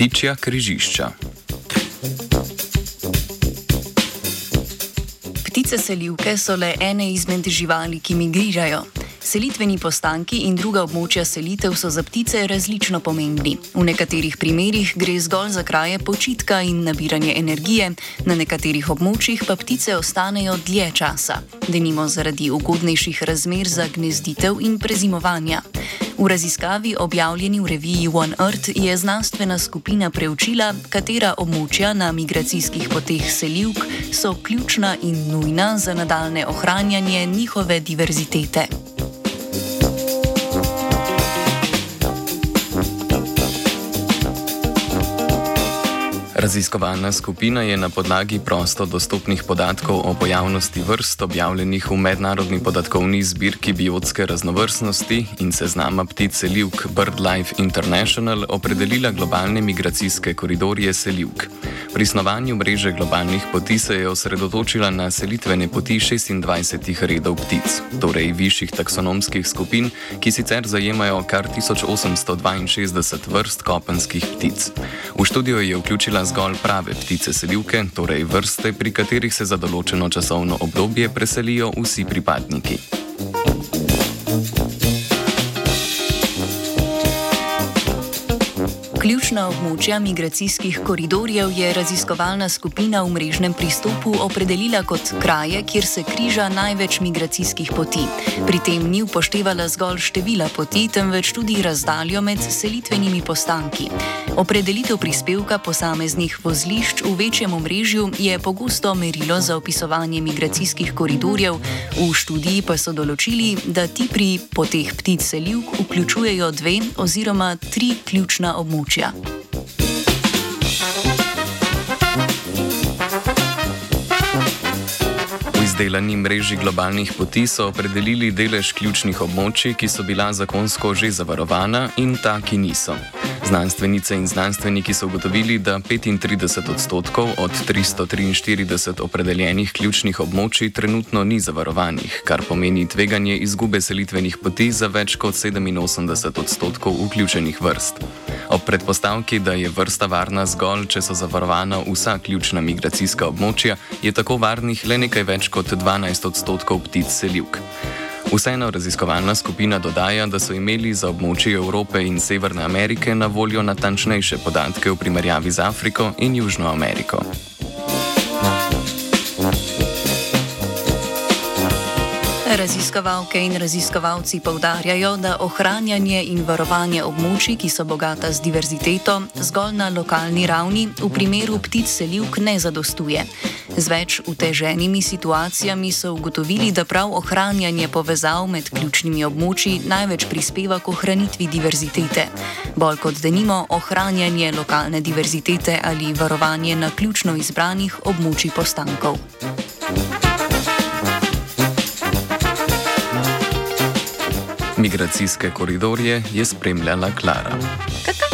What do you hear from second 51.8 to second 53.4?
v mednarodni podatkovni